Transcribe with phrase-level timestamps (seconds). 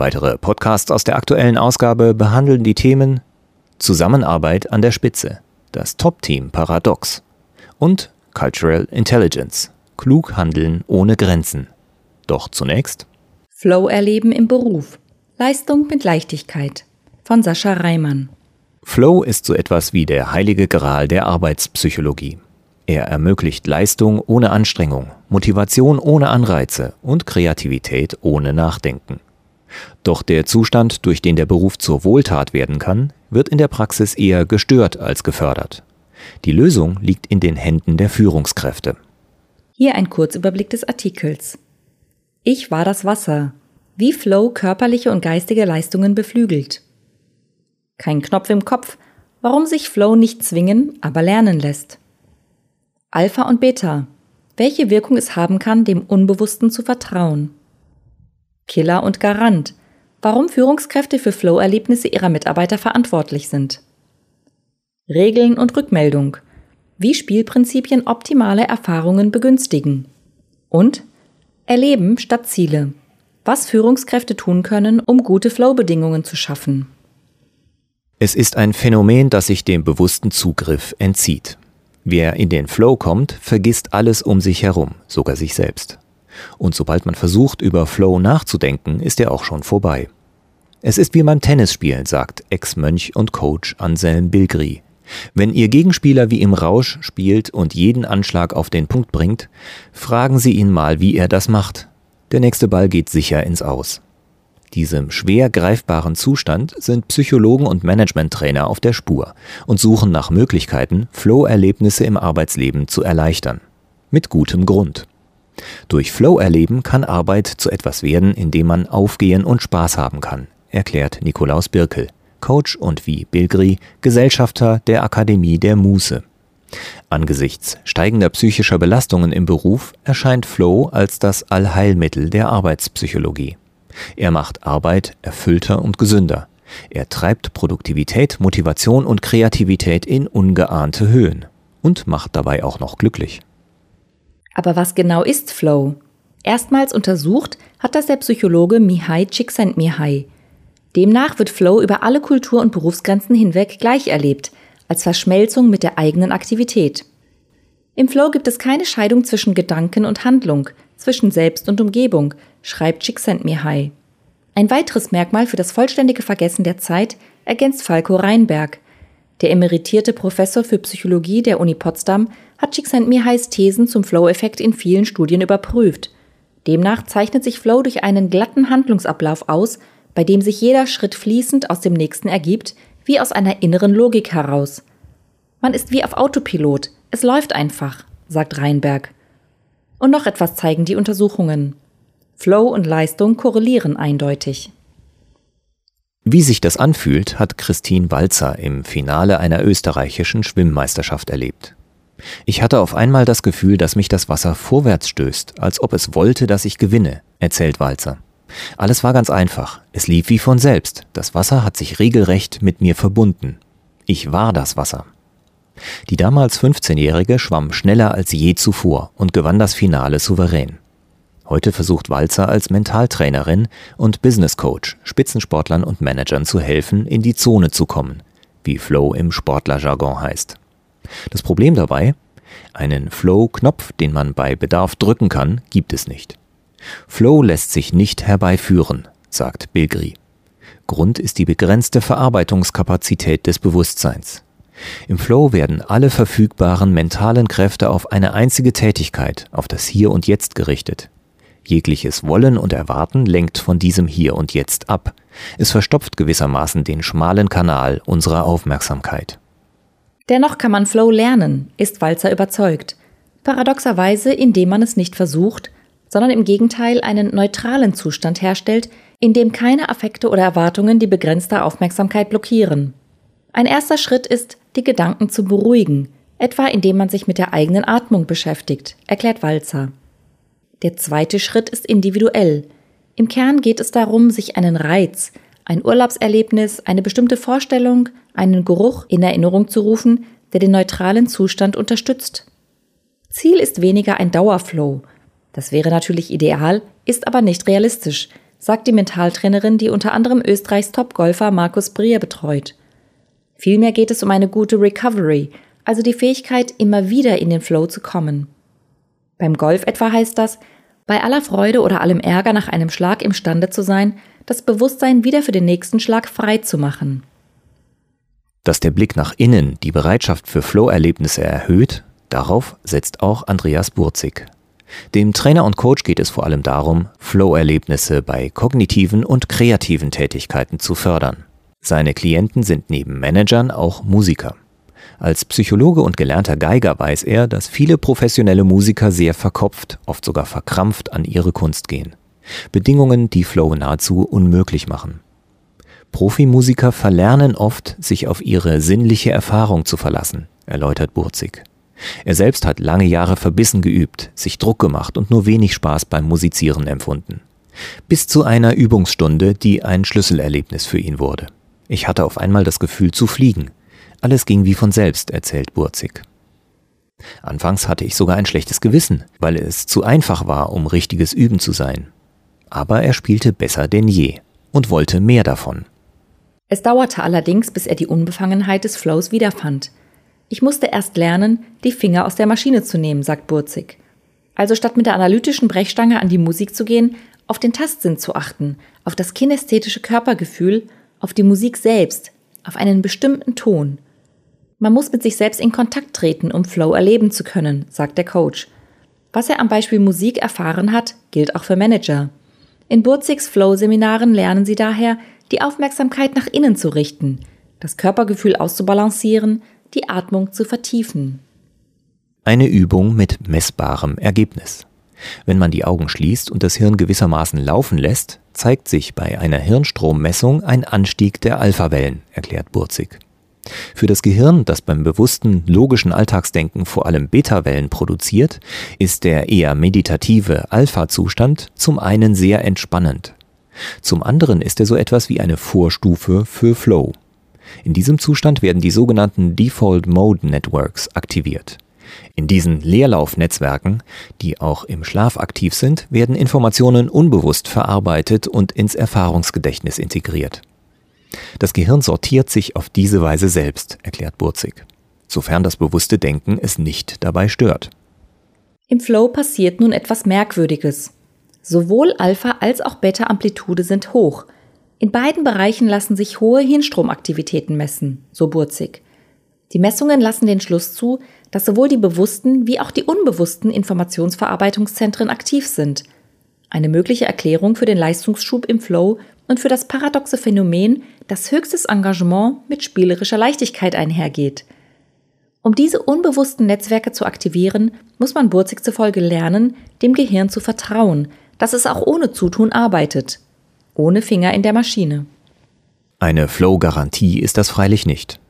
[0.00, 3.20] Weitere Podcasts aus der aktuellen Ausgabe behandeln die Themen
[3.78, 5.40] Zusammenarbeit an der Spitze,
[5.72, 7.22] das Top-Team Paradox
[7.78, 11.66] und Cultural Intelligence, klug handeln ohne Grenzen.
[12.26, 13.06] Doch zunächst
[13.50, 14.98] Flow erleben im Beruf,
[15.36, 16.86] Leistung mit Leichtigkeit
[17.22, 18.30] von Sascha Reimann.
[18.82, 22.38] Flow ist so etwas wie der heilige Gral der Arbeitspsychologie.
[22.86, 29.20] Er ermöglicht Leistung ohne Anstrengung, Motivation ohne Anreize und Kreativität ohne Nachdenken.
[30.02, 34.14] Doch der Zustand, durch den der Beruf zur Wohltat werden kann, wird in der Praxis
[34.14, 35.82] eher gestört als gefördert.
[36.44, 38.96] Die Lösung liegt in den Händen der Führungskräfte.
[39.72, 41.58] Hier ein Kurzüberblick des Artikels.
[42.42, 43.54] Ich war das Wasser.
[43.96, 46.82] Wie Flow körperliche und geistige Leistungen beflügelt.
[47.98, 48.96] Kein Knopf im Kopf,
[49.42, 51.98] warum sich Flow nicht zwingen, aber lernen lässt.
[53.10, 54.06] Alpha und Beta.
[54.56, 57.50] Welche Wirkung es haben kann, dem Unbewussten zu vertrauen.
[58.70, 59.74] Killer und Garant,
[60.22, 63.82] warum Führungskräfte für Flow-Erlebnisse ihrer Mitarbeiter verantwortlich sind.
[65.08, 66.36] Regeln und Rückmeldung,
[66.96, 70.06] wie Spielprinzipien optimale Erfahrungen begünstigen.
[70.68, 71.02] Und
[71.66, 72.92] Erleben statt Ziele,
[73.44, 76.86] was Führungskräfte tun können, um gute Flow-Bedingungen zu schaffen.
[78.18, 81.58] Es ist ein Phänomen, das sich dem bewussten Zugriff entzieht.
[82.04, 85.99] Wer in den Flow kommt, vergisst alles um sich herum, sogar sich selbst.
[86.58, 90.08] Und sobald man versucht, über Flow nachzudenken, ist er auch schon vorbei.
[90.82, 94.82] Es ist wie beim Tennisspielen, sagt Ex-Mönch und Coach Anselm Bilgri.
[95.34, 99.48] Wenn Ihr Gegenspieler wie im Rausch spielt und jeden Anschlag auf den Punkt bringt,
[99.92, 101.88] fragen Sie ihn mal, wie er das macht.
[102.32, 104.00] Der nächste Ball geht sicher ins Aus.
[104.74, 109.34] Diesem schwer greifbaren Zustand sind Psychologen und Managementtrainer auf der Spur
[109.66, 113.60] und suchen nach Möglichkeiten, Flow-Erlebnisse im Arbeitsleben zu erleichtern.
[114.12, 115.08] Mit gutem Grund.
[115.88, 120.20] Durch Flow erleben kann Arbeit zu etwas werden, in dem man aufgehen und Spaß haben
[120.20, 122.08] kann, erklärt Nikolaus Birkel,
[122.40, 126.22] Coach und wie Bilgri Gesellschafter der Akademie der Muße.
[127.08, 133.56] Angesichts steigender psychischer Belastungen im Beruf erscheint Flow als das Allheilmittel der Arbeitspsychologie.
[134.16, 136.46] Er macht Arbeit erfüllter und gesünder.
[136.88, 141.46] Er treibt Produktivität, Motivation und Kreativität in ungeahnte Höhen
[141.82, 143.40] und macht dabei auch noch glücklich.
[144.54, 145.94] Aber was genau ist Flow?
[146.42, 150.26] Erstmals untersucht hat das der Psychologe Mihai Csikszentmihalyi.
[150.96, 154.50] Demnach wird Flow über alle Kultur- und Berufsgrenzen hinweg gleich erlebt,
[154.88, 157.04] als Verschmelzung mit der eigenen Aktivität.
[157.94, 163.02] Im Flow gibt es keine Scheidung zwischen Gedanken und Handlung, zwischen Selbst und Umgebung, schreibt
[163.02, 163.92] Csikszentmihalyi.
[164.54, 168.78] Ein weiteres Merkmal für das vollständige Vergessen der Zeit ergänzt Falco Reinberg.
[169.40, 172.28] Der emeritierte Professor für Psychologie der Uni Potsdam
[172.58, 176.10] hat Csikszentmihalys Thesen zum Flow-Effekt in vielen Studien überprüft.
[176.66, 179.78] Demnach zeichnet sich Flow durch einen glatten Handlungsablauf aus,
[180.14, 182.74] bei dem sich jeder Schritt fließend aus dem nächsten ergibt,
[183.04, 184.82] wie aus einer inneren Logik heraus.
[185.62, 189.12] Man ist wie auf Autopilot, es läuft einfach, sagt Reinberg.
[189.98, 191.76] Und noch etwas zeigen die Untersuchungen.
[192.36, 194.70] Flow und Leistung korrelieren eindeutig.
[196.32, 201.74] Wie sich das anfühlt, hat Christine Walzer im Finale einer österreichischen Schwimmmeisterschaft erlebt.
[202.46, 206.14] Ich hatte auf einmal das Gefühl, dass mich das Wasser vorwärts stößt, als ob es
[206.14, 208.18] wollte, dass ich gewinne, erzählt Walzer.
[208.76, 209.80] Alles war ganz einfach.
[209.90, 211.02] Es lief wie von selbst.
[211.14, 213.58] Das Wasser hat sich regelrecht mit mir verbunden.
[214.06, 215.06] Ich war das Wasser.
[216.10, 220.78] Die damals 15-Jährige schwamm schneller als je zuvor und gewann das Finale souverän.
[221.50, 223.66] Heute versucht Walzer als Mentaltrainerin
[223.96, 228.22] und Business Coach Spitzensportlern und Managern zu helfen, in die Zone zu kommen,
[228.62, 230.54] wie Flow im Sportlerjargon heißt.
[231.30, 232.14] Das Problem dabei?
[232.72, 236.38] Einen Flow-Knopf, den man bei Bedarf drücken kann, gibt es nicht.
[237.08, 240.14] Flow lässt sich nicht herbeiführen, sagt Bilgri.
[240.86, 244.44] Grund ist die begrenzte Verarbeitungskapazität des Bewusstseins.
[245.08, 250.28] Im Flow werden alle verfügbaren mentalen Kräfte auf eine einzige Tätigkeit, auf das Hier und
[250.28, 251.10] Jetzt gerichtet.
[251.66, 255.14] Jegliches Wollen und Erwarten lenkt von diesem Hier und Jetzt ab.
[255.58, 259.38] Es verstopft gewissermaßen den schmalen Kanal unserer Aufmerksamkeit.
[260.28, 262.96] Dennoch kann man Flow lernen, ist Walzer überzeugt.
[263.42, 265.70] Paradoxerweise, indem man es nicht versucht,
[266.08, 268.90] sondern im Gegenteil einen neutralen Zustand herstellt,
[269.20, 272.94] in dem keine Affekte oder Erwartungen die begrenzte Aufmerksamkeit blockieren.
[273.52, 276.08] Ein erster Schritt ist, die Gedanken zu beruhigen,
[276.38, 279.92] etwa indem man sich mit der eigenen Atmung beschäftigt, erklärt Walzer.
[280.82, 282.66] Der zweite Schritt ist individuell.
[283.16, 285.32] Im Kern geht es darum, sich einen Reiz,
[285.64, 291.76] ein Urlaubserlebnis, eine bestimmte Vorstellung, einen Geruch in Erinnerung zu rufen, der den neutralen Zustand
[291.76, 292.46] unterstützt.
[293.28, 295.02] Ziel ist weniger ein Dauerflow.
[295.52, 298.28] Das wäre natürlich ideal, ist aber nicht realistisch,
[298.58, 302.74] sagt die Mentaltrainerin, die unter anderem Österreichs Top-Golfer Markus Brier betreut.
[303.54, 305.50] Vielmehr geht es um eine gute Recovery,
[305.84, 308.48] also die Fähigkeit, immer wieder in den Flow zu kommen.
[309.40, 310.58] Beim Golf etwa heißt das,
[311.06, 315.42] bei aller Freude oder allem Ärger nach einem Schlag imstande zu sein, das Bewusstsein wieder
[315.42, 317.24] für den nächsten Schlag frei zu machen.
[318.62, 324.46] Dass der Blick nach innen die Bereitschaft für Flow-Erlebnisse erhöht, darauf setzt auch Andreas Burzig.
[325.14, 330.78] Dem Trainer und Coach geht es vor allem darum, Flow-Erlebnisse bei kognitiven und kreativen Tätigkeiten
[330.78, 331.44] zu fördern.
[331.80, 334.54] Seine Klienten sind neben Managern auch Musiker.
[335.18, 340.46] Als Psychologe und gelernter Geiger weiß er, dass viele professionelle Musiker sehr verkopft, oft sogar
[340.46, 342.16] verkrampft an ihre Kunst gehen.
[342.72, 345.20] Bedingungen, die Flow nahezu unmöglich machen.
[346.12, 351.62] Profimusiker verlernen oft, sich auf ihre sinnliche Erfahrung zu verlassen, erläutert Burzig.
[352.24, 356.26] Er selbst hat lange Jahre verbissen geübt, sich Druck gemacht und nur wenig Spaß beim
[356.26, 357.40] Musizieren empfunden.
[358.08, 361.46] Bis zu einer Übungsstunde, die ein Schlüsselerlebnis für ihn wurde.
[361.88, 363.70] Ich hatte auf einmal das Gefühl zu fliegen.
[364.20, 366.22] Alles ging wie von selbst, erzählt Burzig.
[367.42, 371.58] Anfangs hatte ich sogar ein schlechtes Gewissen, weil es zu einfach war, um richtiges Üben
[371.58, 372.08] zu sein.
[372.68, 374.40] Aber er spielte besser denn je
[374.72, 375.86] und wollte mehr davon.
[376.68, 379.90] Es dauerte allerdings, bis er die Unbefangenheit des Flows wiederfand.
[380.48, 383.98] Ich musste erst lernen, die Finger aus der Maschine zu nehmen, sagt Burzig.
[384.54, 387.16] Also statt mit der analytischen Brechstange an die Musik zu gehen,
[387.46, 390.86] auf den Tastsinn zu achten, auf das kinästhetische Körpergefühl,
[391.18, 392.30] auf die Musik selbst,
[392.64, 393.98] auf einen bestimmten Ton–
[394.80, 398.24] man muss mit sich selbst in Kontakt treten, um Flow erleben zu können, sagt der
[398.24, 398.66] Coach.
[399.32, 402.30] Was er am Beispiel Musik erfahren hat, gilt auch für Manager.
[402.88, 405.18] In Burzigs Flow-Seminaren lernen sie daher,
[405.52, 407.40] die Aufmerksamkeit nach innen zu richten,
[407.78, 409.62] das Körpergefühl auszubalancieren,
[409.94, 411.40] die Atmung zu vertiefen.
[412.44, 414.86] Eine Übung mit messbarem Ergebnis.
[415.44, 419.58] Wenn man die Augen schließt und das Hirn gewissermaßen laufen lässt, zeigt sich bei einer
[419.58, 423.18] Hirnstrommessung ein Anstieg der Alphawellen, erklärt Burzig.
[423.94, 428.60] Für das Gehirn, das beim bewussten, logischen Alltagsdenken vor allem Beta-Wellen produziert,
[428.98, 433.34] ist der eher meditative Alpha-Zustand zum einen sehr entspannend.
[434.00, 437.12] Zum anderen ist er so etwas wie eine Vorstufe für Flow.
[437.84, 441.78] In diesem Zustand werden die sogenannten Default Mode Networks aktiviert.
[442.34, 444.02] In diesen Leerlaufnetzwerken,
[444.42, 450.62] die auch im Schlaf aktiv sind, werden Informationen unbewusst verarbeitet und ins Erfahrungsgedächtnis integriert.
[451.58, 454.86] Das Gehirn sortiert sich auf diese Weise selbst, erklärt Burzig,
[455.28, 457.90] sofern das bewusste Denken es nicht dabei stört.
[458.88, 461.12] Im Flow passiert nun etwas Merkwürdiges.
[461.62, 464.46] Sowohl Alpha als auch Beta-Amplitude sind hoch.
[464.98, 469.02] In beiden Bereichen lassen sich hohe Hirnstromaktivitäten messen, so Burzig.
[469.72, 475.30] Die Messungen lassen den Schluss zu, dass sowohl die bewussten wie auch die unbewussten Informationsverarbeitungszentren
[475.30, 476.02] aktiv sind.
[476.70, 481.84] Eine mögliche Erklärung für den Leistungsschub im Flow und für das paradoxe Phänomen, dass höchstes
[481.84, 484.64] Engagement mit spielerischer Leichtigkeit einhergeht.
[485.62, 491.28] Um diese unbewussten Netzwerke zu aktivieren, muss man Burzig zufolge lernen, dem Gehirn zu vertrauen,
[491.58, 493.40] dass es auch ohne Zutun arbeitet.
[493.94, 495.26] Ohne Finger in der Maschine.
[496.20, 498.40] Eine Flow-Garantie ist das freilich nicht.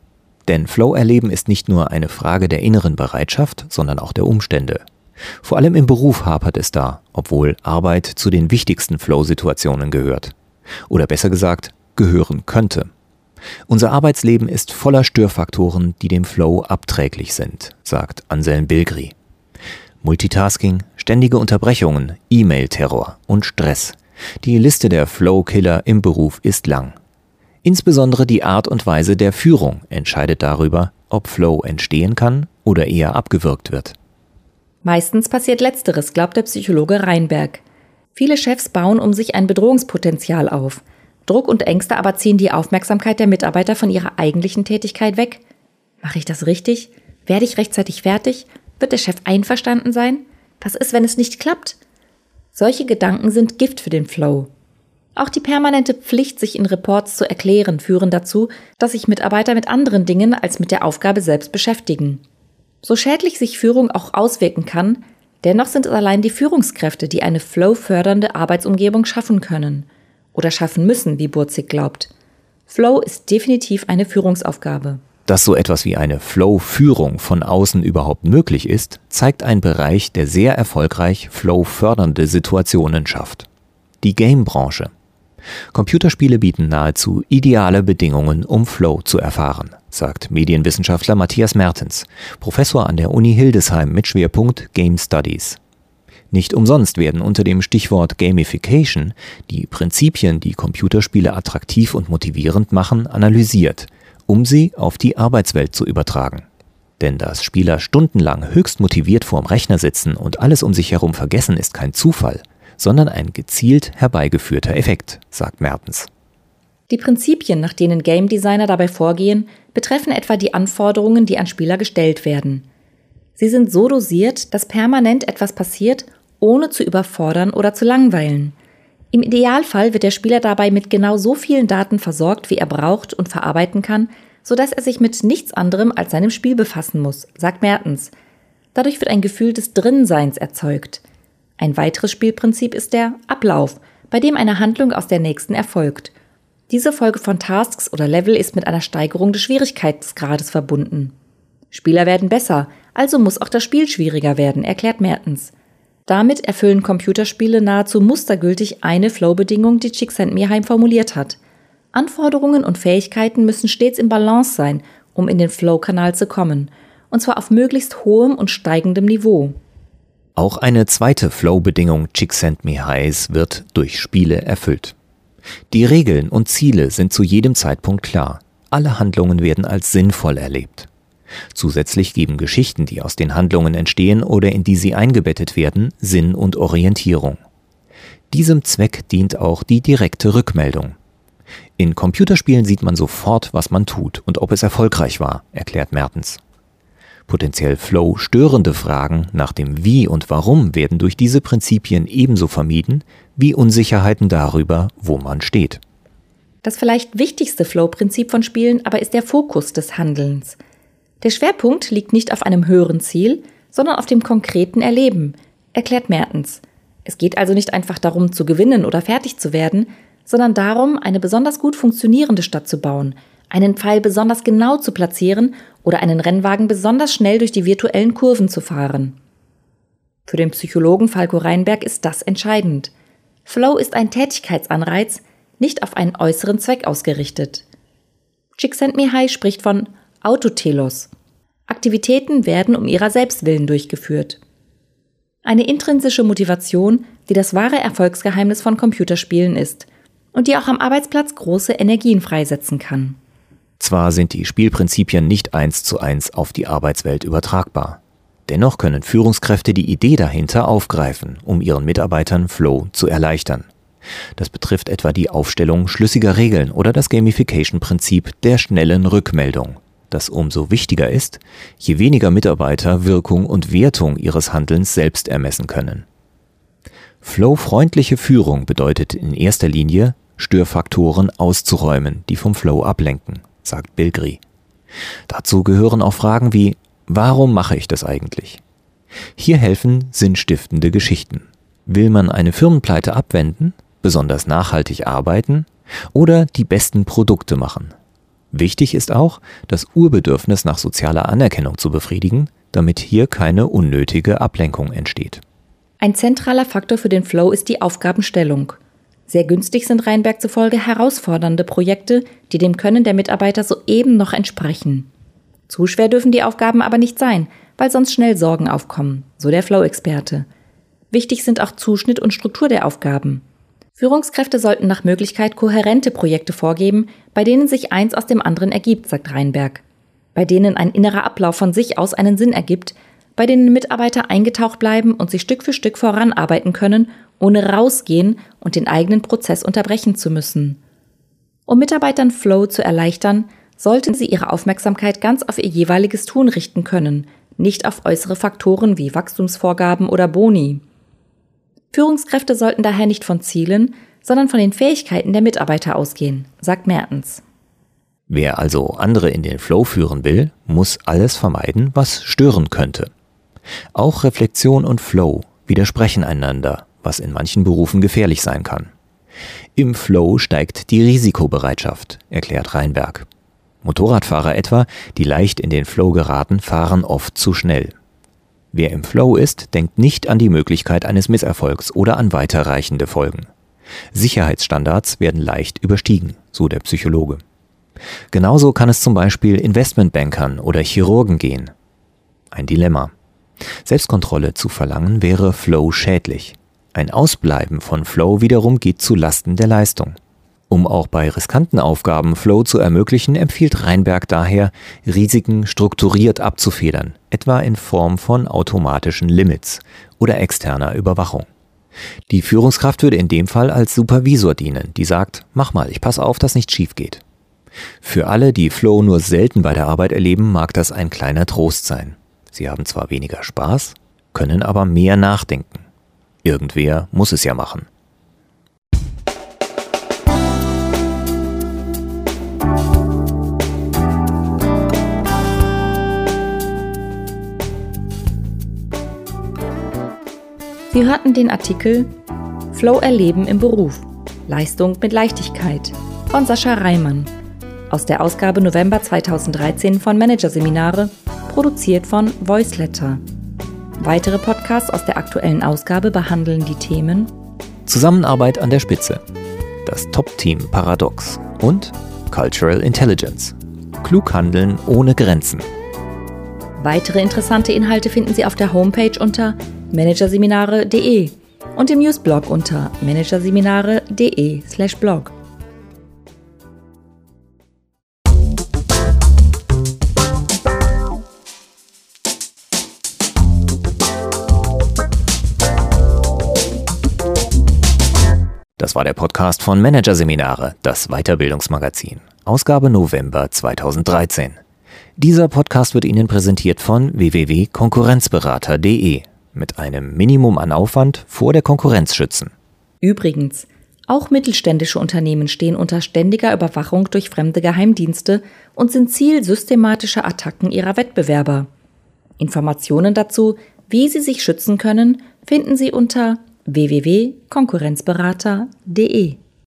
[0.46, 4.80] Denn Flow-Erleben ist nicht nur eine Frage der inneren Bereitschaft, sondern auch der Umstände.
[5.42, 10.30] Vor allem im Beruf hapert es da, obwohl Arbeit zu den wichtigsten Flow-Situationen gehört.
[10.88, 12.86] Oder besser gesagt, gehören könnte.
[13.66, 19.12] Unser Arbeitsleben ist voller Störfaktoren, die dem Flow abträglich sind, sagt Anselm Bilgri.
[20.02, 23.92] Multitasking, ständige Unterbrechungen, E-Mail-Terror und Stress.
[24.44, 26.94] Die Liste der Flow-Killer im Beruf ist lang.
[27.62, 33.14] Insbesondere die Art und Weise der Führung entscheidet darüber, ob Flow entstehen kann oder eher
[33.14, 33.94] abgewirkt wird.
[34.82, 37.60] Meistens passiert letzteres, glaubt der Psychologe Reinberg.
[38.14, 40.82] Viele Chefs bauen um sich ein Bedrohungspotenzial auf.
[41.26, 45.40] Druck und Ängste aber ziehen die Aufmerksamkeit der Mitarbeiter von ihrer eigentlichen Tätigkeit weg.
[46.02, 46.90] Mache ich das richtig?
[47.26, 48.46] Werde ich rechtzeitig fertig?
[48.78, 50.20] Wird der Chef einverstanden sein?
[50.60, 51.76] Was ist, wenn es nicht klappt?
[52.50, 54.48] Solche Gedanken sind Gift für den Flow.
[55.14, 59.68] Auch die permanente Pflicht, sich in Reports zu erklären, führen dazu, dass sich Mitarbeiter mit
[59.68, 62.20] anderen Dingen als mit der Aufgabe selbst beschäftigen.
[62.82, 65.04] So schädlich sich Führung auch auswirken kann,
[65.44, 69.86] Dennoch sind es allein die Führungskräfte, die eine flow-fördernde Arbeitsumgebung schaffen können.
[70.32, 72.08] oder schaffen müssen, wie Burzig glaubt.
[72.64, 75.00] Flow ist definitiv eine Führungsaufgabe.
[75.26, 80.28] Dass so etwas wie eine Flow-Führung von außen überhaupt möglich ist, zeigt ein Bereich, der
[80.28, 83.48] sehr erfolgreich Flow-fördernde Situationen schafft.
[84.04, 84.90] Die Game-Branche.
[85.72, 92.04] Computerspiele bieten nahezu ideale Bedingungen, um Flow zu erfahren, sagt Medienwissenschaftler Matthias Mertens,
[92.40, 95.56] Professor an der Uni Hildesheim mit Schwerpunkt Game Studies.
[96.30, 99.14] Nicht umsonst werden unter dem Stichwort Gamification
[99.50, 103.86] die Prinzipien, die Computerspiele attraktiv und motivierend machen, analysiert,
[104.26, 106.42] um sie auf die Arbeitswelt zu übertragen.
[107.00, 111.56] Denn dass Spieler stundenlang höchst motiviert vorm Rechner sitzen und alles um sich herum vergessen,
[111.56, 112.42] ist kein Zufall,
[112.80, 116.06] sondern ein gezielt herbeigeführter Effekt, sagt Mertens.
[116.90, 121.76] Die Prinzipien, nach denen Game Designer dabei vorgehen, betreffen etwa die Anforderungen, die an Spieler
[121.76, 122.64] gestellt werden.
[123.34, 126.06] Sie sind so dosiert, dass permanent etwas passiert,
[126.40, 128.54] ohne zu überfordern oder zu langweilen.
[129.10, 133.12] Im Idealfall wird der Spieler dabei mit genau so vielen Daten versorgt, wie er braucht
[133.12, 134.08] und verarbeiten kann,
[134.42, 138.10] sodass er sich mit nichts anderem als seinem Spiel befassen muss, sagt Mertens.
[138.72, 141.02] Dadurch wird ein Gefühl des Drinnseins erzeugt.
[141.60, 146.10] Ein weiteres Spielprinzip ist der Ablauf, bei dem eine Handlung aus der nächsten erfolgt.
[146.70, 151.12] Diese Folge von Tasks oder Level ist mit einer Steigerung des Schwierigkeitsgrades verbunden.
[151.68, 155.52] Spieler werden besser, also muss auch das Spiel schwieriger werden, erklärt Mertens.
[156.06, 161.36] Damit erfüllen Computerspiele nahezu mustergültig eine Flow-Bedingung, die Csikszentmihalyi formuliert hat.
[161.92, 166.70] Anforderungen und Fähigkeiten müssen stets im Balance sein, um in den Flow-Kanal zu kommen,
[167.10, 169.52] und zwar auf möglichst hohem und steigendem Niveau.
[170.40, 174.96] Auch eine zweite Flow-Bedingung Csikszentmihalys wird durch Spiele erfüllt.
[175.74, 178.38] Die Regeln und Ziele sind zu jedem Zeitpunkt klar.
[178.70, 180.88] Alle Handlungen werden als sinnvoll erlebt.
[181.52, 186.34] Zusätzlich geben Geschichten, die aus den Handlungen entstehen oder in die sie eingebettet werden, Sinn
[186.34, 187.36] und Orientierung.
[188.32, 190.94] Diesem Zweck dient auch die direkte Rückmeldung.
[191.76, 196.38] In Computerspielen sieht man sofort, was man tut und ob es erfolgreich war, erklärt Mertens.
[197.30, 203.04] Potenziell Flow störende Fragen nach dem Wie und Warum werden durch diese Prinzipien ebenso vermieden
[203.36, 205.80] wie Unsicherheiten darüber, wo man steht.
[206.64, 210.58] Das vielleicht wichtigste Flow-Prinzip von Spielen aber ist der Fokus des Handelns.
[211.22, 215.34] Der Schwerpunkt liegt nicht auf einem höheren Ziel, sondern auf dem konkreten Erleben,
[215.72, 216.60] erklärt Mertens.
[217.04, 219.86] Es geht also nicht einfach darum zu gewinnen oder fertig zu werden,
[220.24, 223.14] sondern darum, eine besonders gut funktionierende Stadt zu bauen,
[223.50, 228.48] einen Pfeil besonders genau zu platzieren oder einen Rennwagen besonders schnell durch die virtuellen Kurven
[228.48, 229.20] zu fahren.
[230.26, 232.92] Für den Psychologen Falco Reinberg ist das entscheidend.
[233.44, 235.22] Flow ist ein Tätigkeitsanreiz,
[235.58, 237.64] nicht auf einen äußeren Zweck ausgerichtet.
[238.56, 239.88] Csikszentmihalyi spricht von
[240.22, 241.08] Autotelos.
[241.66, 244.40] Aktivitäten werden um ihrer selbst willen durchgeführt.
[245.42, 249.86] Eine intrinsische Motivation, die das wahre Erfolgsgeheimnis von Computerspielen ist
[250.32, 253.16] und die auch am Arbeitsplatz große Energien freisetzen kann.
[253.80, 258.02] Zwar sind die Spielprinzipien nicht eins zu eins auf die Arbeitswelt übertragbar.
[258.50, 263.64] Dennoch können Führungskräfte die Idee dahinter aufgreifen, um ihren Mitarbeitern Flow zu erleichtern.
[264.36, 269.78] Das betrifft etwa die Aufstellung schlüssiger Regeln oder das Gamification-Prinzip der schnellen Rückmeldung,
[270.10, 271.40] das umso wichtiger ist,
[271.78, 276.04] je weniger Mitarbeiter Wirkung und Wertung ihres Handelns selbst ermessen können.
[277.22, 284.40] Flow-freundliche Führung bedeutet in erster Linie, Störfaktoren auszuräumen, die vom Flow ablenken sagt Bilgri.
[285.28, 286.76] Dazu gehören auch Fragen wie,
[287.06, 288.58] warum mache ich das eigentlich?
[289.34, 291.48] Hier helfen sinnstiftende Geschichten.
[291.86, 295.66] Will man eine Firmenpleite abwenden, besonders nachhaltig arbeiten
[296.12, 297.94] oder die besten Produkte machen?
[298.52, 304.92] Wichtig ist auch, das Urbedürfnis nach sozialer Anerkennung zu befriedigen, damit hier keine unnötige Ablenkung
[304.92, 305.40] entsteht.
[305.98, 308.72] Ein zentraler Faktor für den Flow ist die Aufgabenstellung.
[309.30, 315.08] Sehr günstig sind Rheinberg zufolge herausfordernde Projekte, die dem Können der Mitarbeiter soeben noch entsprechen.
[315.68, 317.46] Zu schwer dürfen die Aufgaben aber nicht sein,
[317.78, 320.46] weil sonst schnell Sorgen aufkommen, so der Flow-Experte.
[321.12, 323.40] Wichtig sind auch Zuschnitt und Struktur der Aufgaben.
[323.92, 329.08] Führungskräfte sollten nach Möglichkeit kohärente Projekte vorgeben, bei denen sich eins aus dem anderen ergibt,
[329.08, 329.80] sagt Rheinberg.
[330.34, 332.96] Bei denen ein innerer Ablauf von sich aus einen Sinn ergibt,
[333.36, 337.10] bei denen Mitarbeiter eingetaucht bleiben und sich Stück für Stück voranarbeiten können
[337.40, 340.80] ohne rausgehen und den eigenen Prozess unterbrechen zu müssen.
[341.66, 346.84] Um Mitarbeitern Flow zu erleichtern, sollten sie ihre Aufmerksamkeit ganz auf ihr jeweiliges Tun richten
[346.84, 350.80] können, nicht auf äußere Faktoren wie Wachstumsvorgaben oder Boni.
[351.92, 357.42] Führungskräfte sollten daher nicht von Zielen, sondern von den Fähigkeiten der Mitarbeiter ausgehen, sagt Mertens.
[358.28, 363.10] Wer also andere in den Flow führen will, muss alles vermeiden, was stören könnte.
[363.92, 368.90] Auch Reflexion und Flow widersprechen einander was in manchen Berufen gefährlich sein kann.
[369.74, 373.26] Im Flow steigt die Risikobereitschaft, erklärt Reinberg.
[373.82, 377.90] Motorradfahrer etwa, die leicht in den Flow geraten, fahren oft zu schnell.
[378.72, 383.46] Wer im Flow ist, denkt nicht an die Möglichkeit eines Misserfolgs oder an weiterreichende Folgen.
[384.12, 387.38] Sicherheitsstandards werden leicht überstiegen, so der Psychologe.
[388.30, 391.70] Genauso kann es zum Beispiel Investmentbankern oder Chirurgen gehen.
[392.50, 393.10] Ein Dilemma.
[393.84, 396.54] Selbstkontrolle zu verlangen wäre Flow schädlich.
[396.92, 400.14] Ein Ausbleiben von Flow wiederum geht zu Lasten der Leistung.
[400.68, 404.72] Um auch bei riskanten Aufgaben Flow zu ermöglichen, empfiehlt Reinberg daher,
[405.06, 409.80] Risiken strukturiert abzufedern, etwa in Form von automatischen Limits
[410.18, 411.46] oder externer Überwachung.
[412.30, 416.24] Die Führungskraft würde in dem Fall als Supervisor dienen, die sagt, mach mal, ich passe
[416.24, 417.20] auf, dass nichts schief geht.
[418.00, 421.86] Für alle, die Flow nur selten bei der Arbeit erleben, mag das ein kleiner Trost
[421.86, 422.16] sein.
[422.50, 423.94] Sie haben zwar weniger Spaß,
[424.32, 425.79] können aber mehr nachdenken.
[426.42, 427.86] Irgendwer muss es ja machen.
[440.92, 442.06] Sie hörten den Artikel
[442.72, 444.00] Flow erleben im Beruf.
[444.48, 445.92] Leistung mit Leichtigkeit
[446.30, 447.24] von Sascha Reimann
[447.90, 451.10] aus der Ausgabe November 2013 von Managerseminare,
[451.52, 453.18] produziert von Voiceletter.
[454.02, 457.26] Weitere Podcasts aus der aktuellen Ausgabe behandeln die Themen
[457.84, 459.20] Zusammenarbeit an der Spitze,
[459.84, 461.92] das Top-Team Paradox und
[462.30, 463.54] Cultural Intelligence.
[464.02, 465.60] Klug handeln ohne Grenzen.
[466.82, 469.54] Weitere interessante Inhalte finden Sie auf der Homepage unter
[469.92, 471.30] managerseminare.de
[471.76, 475.30] und im Newsblog unter managerseminare.de/blog.
[488.80, 494.54] Das war der Podcast von Managerseminare, das Weiterbildungsmagazin, Ausgabe November 2013.
[495.18, 499.20] Dieser Podcast wird Ihnen präsentiert von www.konkurrenzberater.de
[499.52, 502.52] mit einem Minimum an Aufwand vor der Konkurrenz schützen.
[503.02, 503.66] Übrigens,
[504.06, 508.42] auch mittelständische Unternehmen stehen unter ständiger Überwachung durch fremde Geheimdienste
[508.74, 511.66] und sind Ziel systematischer Attacken ihrer Wettbewerber.
[512.38, 513.56] Informationen dazu,
[513.90, 516.38] wie sie sich schützen können, finden Sie unter
[516.72, 519.36] www.konkurrenzberater.de.